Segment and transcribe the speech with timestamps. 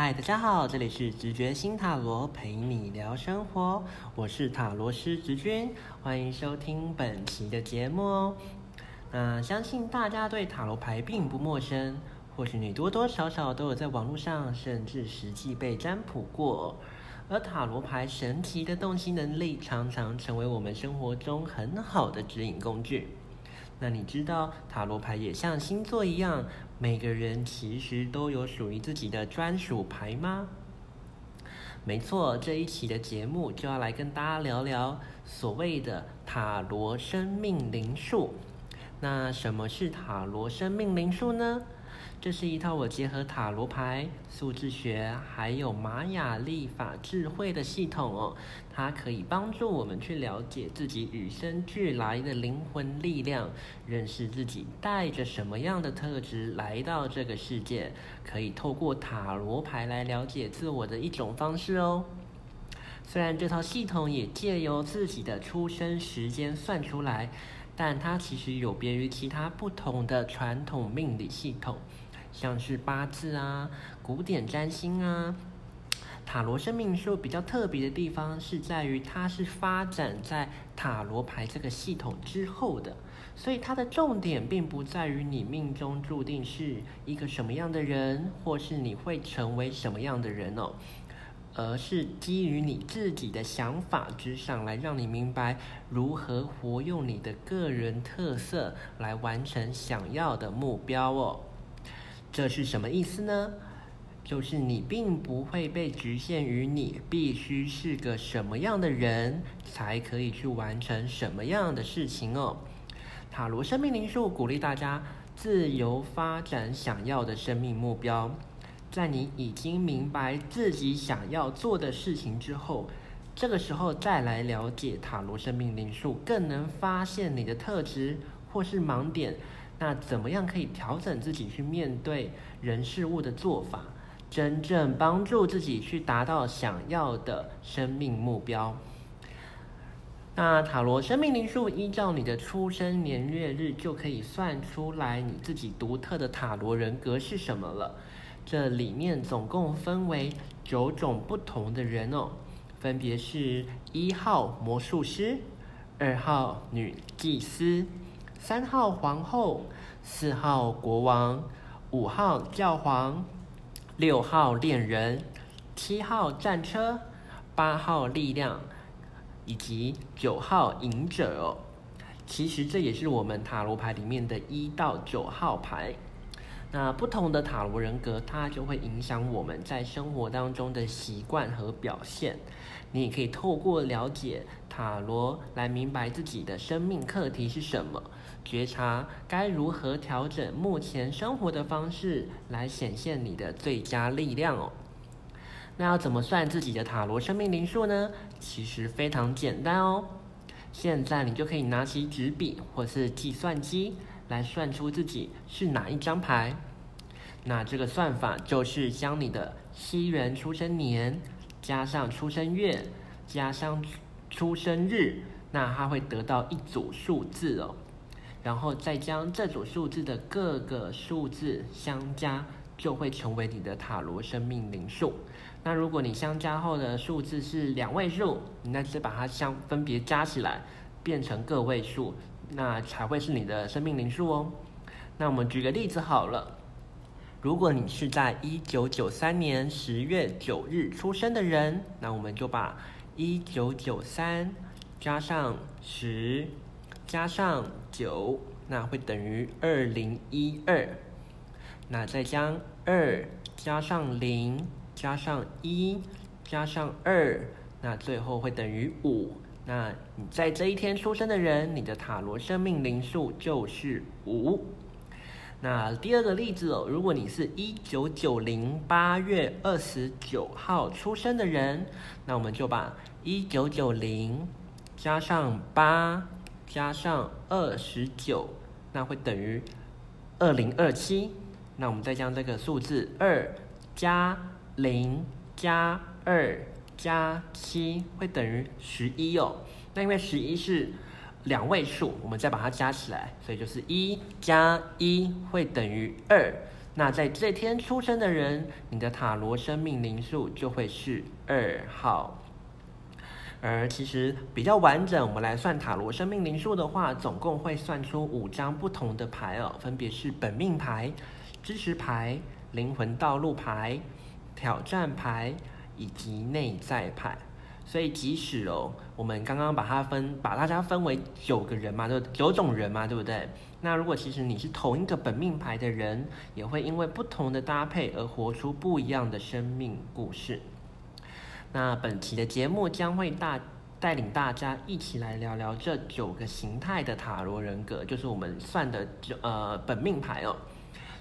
[0.00, 3.82] 嗨，大家好，这里是直觉新塔罗陪你聊生活，
[4.14, 5.74] 我是塔罗师直君，
[6.04, 8.36] 欢迎收听本期的节目哦。
[9.10, 11.98] 那相信大家对塔罗牌并不陌生，
[12.36, 16.76] 或许你多多少少都有在网络上甚至实际被占卜过。
[17.28, 23.17] 而塔罗牌神奇的洞悉能力，常常成为我们生活中很好的指引工具。
[23.80, 26.44] 那你知道塔罗牌也像星座一样，
[26.78, 30.48] 每个人其实都有属于自己的专属牌吗？
[31.84, 38.34] 没错，这一期的节目就要来跟大家聊聊所谓的塔罗生命灵数。
[39.00, 41.62] 那什么是塔罗生命灵数呢？
[42.20, 48.36] 这是一套我结合塔罗牌、数字学还有玛雅历法智慧的系统哦，
[48.74, 53.48] 它可以帮助我们去了解自己与生俱来的灵魂力量，
[53.86, 57.92] 认识自己带着什么样的特质来到这个世界，
[58.24, 62.04] 可以透过塔罗牌来了解自我的一种方式哦。
[63.04, 67.30] 虽然这套系统也借由自己的出生时间算出来，
[67.78, 71.78] 但它其实有别于其他不同的传统命理系统。
[72.32, 73.70] 像是八字啊、
[74.02, 75.34] 古典占星啊、
[76.26, 82.96] 塔罗生命数比较特别的地方是在于，它是发展在塔罗牌这个系统之后的，
[83.34, 86.76] 所以它的重点并不在于你命中注定是
[87.06, 90.74] 一个什么样的人，或是你会成为什么样的人哦，
[91.58, 95.58] 而是基于你自己的想法之上来让你明白
[95.90, 101.40] 如何活用你的个人特色来完成想要的目标哦。
[102.30, 103.50] 这是什么意思呢？
[104.22, 112.58] 就是你并不会被局限于你必须是个什么样的人才可以去完成什么样的事情哦。
[113.32, 115.02] 塔罗生命灵数鼓励大家
[115.34, 118.32] 自由发展想要的生命目标，
[118.98, 122.90] 在你已经明白自己想要做的事情之后，
[123.32, 128.18] 这个时候再来了解塔罗生命灵数，更能发现你的特质
[128.52, 129.36] 或是盲点。
[129.78, 133.84] 那怎么样可以调整自己去面对人事物的做法，
[134.28, 138.76] 真正帮助自己去达到想要的生命目标？
[140.34, 147.94] 那塔罗生命灵数依照你的出生年月日就可以算出来你自己独特的塔罗人格是什么了。
[148.50, 150.32] 这里面总共分为
[150.64, 152.30] 九种不同的人哦，
[152.80, 155.36] 分别是一号魔术师，
[155.98, 157.84] 二号女祭司。
[158.38, 159.66] 三号皇后，
[160.02, 161.44] 四号国王，
[161.90, 163.22] 五号教皇，
[163.98, 165.22] 六号恋人，
[165.76, 166.98] 七号战车，
[167.54, 168.62] 八号力量，
[169.44, 171.58] 以及九号隐者哦。
[172.26, 175.94] 其实这也是我们塔罗牌里面的一到九号牌。
[176.70, 182.38] 那不同的塔罗人格，它就会影响我们在生活当中的习惯和表现。
[182.92, 188.02] 你也可以透过了解塔罗来明白自己的生命课题是什么，
[188.44, 194.72] 觉察该如何调整目前生活的方式，来显现你的最佳力量哦。
[195.78, 198.10] 那要怎么算自己的塔罗生命灵数呢？
[198.40, 200.04] 其实非常简单哦。
[200.72, 203.94] 现在你就可以拿起纸笔或是计算机
[204.28, 206.54] 来算出自己是哪一张牌。
[207.44, 211.20] 那这个算法就是将你的西元出生年。
[211.60, 212.86] 加上出生月，
[213.26, 213.84] 加上
[214.30, 217.74] 出生日，那它会得到一组数字哦。
[218.44, 222.46] 然后再将这组数字的各个数字相加，
[222.78, 225.12] 就会成为你的塔罗生命灵数。
[225.64, 230.62] 那如果你相加后的数字是两位数，你那是把它相分别加起来，
[231.02, 232.14] 变成个位数，
[232.50, 234.52] 那才会是你的生命灵数哦。
[235.16, 236.58] 那我们举个例子好了。
[237.40, 242.76] 如果你是在一九九三年十月九日出生的人，那我们就把
[243.14, 244.52] 一九九三
[244.98, 246.48] 加上十
[247.06, 250.88] 加上九，那会等于二零一二。
[251.88, 253.24] 那再将二
[253.56, 256.02] 加上零加上一
[256.44, 257.40] 加上二，
[257.80, 259.32] 那最后会等于五。
[259.68, 264.64] 那你在这一天出生的人，你的塔罗生命灵数就是五。
[265.60, 271.84] 那第二个例子哦，如果你是一九九零八月二十九号出生的人，
[272.24, 272.90] 那我们就把
[273.22, 274.48] 一九九零
[274.96, 276.26] 加上八
[276.66, 278.48] 加上二十九，
[278.94, 279.62] 那会等于
[280.38, 281.30] 二零二七。
[281.76, 283.54] 那我们再将这个数字二
[283.94, 284.34] 加
[284.76, 285.22] 零
[285.54, 286.58] 加二
[286.98, 289.56] 加七会等于十一哦。
[289.94, 290.90] 那因为十一是。
[291.44, 296.52] 两位数，我们再把它加起来，所以就是一加一会等于二。
[296.94, 302.42] 那在这天出生的人，你的塔罗生命灵数就会是二号。
[303.62, 311.10] 而其实比较完整，我们来算塔罗生命灵数的话，总共会算出五张不同的牌哦，分别是本命牌、
[311.62, 312.38] 知识牌、
[312.72, 313.98] 灵魂道路牌、
[314.54, 315.54] 挑战牌
[315.98, 317.36] 以及内在牌。
[317.84, 323.48] 所以即使哦，我们刚刚把它分，把大家分为九个人嘛，就九种人嘛，对不对？
[323.80, 330.60] 那如果其实你是同一个本命牌的人，也会因为不同的搭配而活出不一样的生命故事。
[331.72, 333.58] 那本期的节目将会大
[333.98, 340.54] 带领大家一起来聊聊这九个形态的塔罗人格，就是我们算的九呃本命牌哦。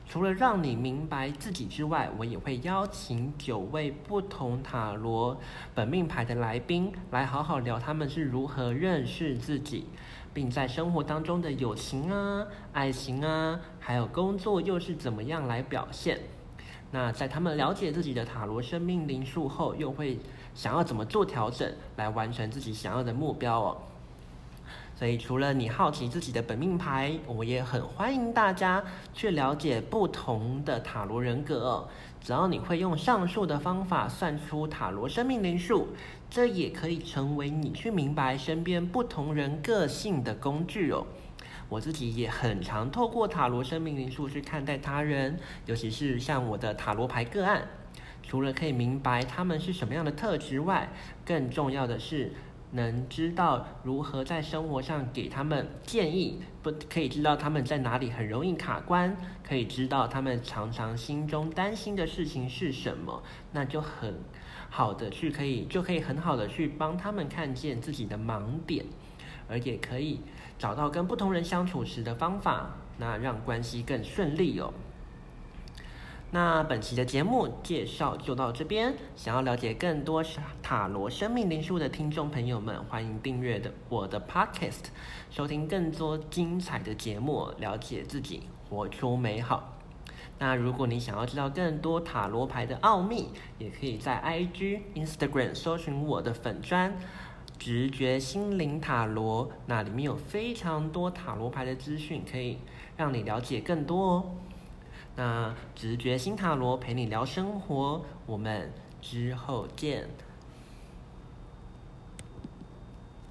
[0.09, 5.37] 除了让你明白自己之外，我也会邀请九位不同塔罗
[5.75, 9.85] 本命牌的来宾来好好聊他们是如何认识自己，
[10.33, 16.17] 并在生活当中的友情啊、爱情啊，还有工作又是怎么样来表现。
[16.89, 20.17] 那在他们了解自己的塔罗生命灵数后，又会
[20.53, 23.77] 想要怎么做调整来完成自己想要的目标哦？
[24.97, 28.83] 所以除了你好奇自己的本命牌，我也很欢迎大家
[29.13, 31.87] 去了解不同的塔罗人格。
[32.19, 35.89] 只要你会用上述的方法算出塔罗生命灵数，
[36.31, 41.05] 这也可以成为你去明白身边不同人个性的工具哦。
[41.69, 47.67] 我自己也很常透过塔罗生命灵数去看待他人，尤其是像我的塔罗牌个案，
[48.23, 50.89] 除了可以明白他们是什么样的特质外，
[51.23, 52.33] 更重要的是
[52.71, 63.23] 能知道如何在生活上给他们建议，不可以知道他们在哪里很容易卡关，可以知道他们常常心中担心的事情是什么，
[63.53, 64.19] 那就很
[64.69, 68.85] 好的去可以就可以很好的去帮他们看见自己的盲点，
[69.47, 70.19] 而也可以。
[70.59, 74.73] 找到跟不同人相处时的方法，那让关系更顺利哦。
[76.29, 78.93] 那本期的节目介绍就到这边。
[79.15, 80.21] 想要了解更多
[80.61, 84.87] 塔罗生命灵数的听众朋友们，欢迎订阅的我的 Podcast，
[85.29, 89.77] 收听更多精彩的节目，了解自己，活出美好。
[90.37, 96.93] 那如果你想要知道更多塔罗牌的奥秘，也可以在 IG、Instagram 搜寻我的粉砖。
[97.57, 102.59] 直觉心灵塔罗，那里面有非常多塔罗牌的资讯，可以
[102.97, 104.25] 让你了解更多哦。
[105.17, 108.71] 那直觉新塔罗陪你聊生活，我们
[109.01, 110.07] 之后见。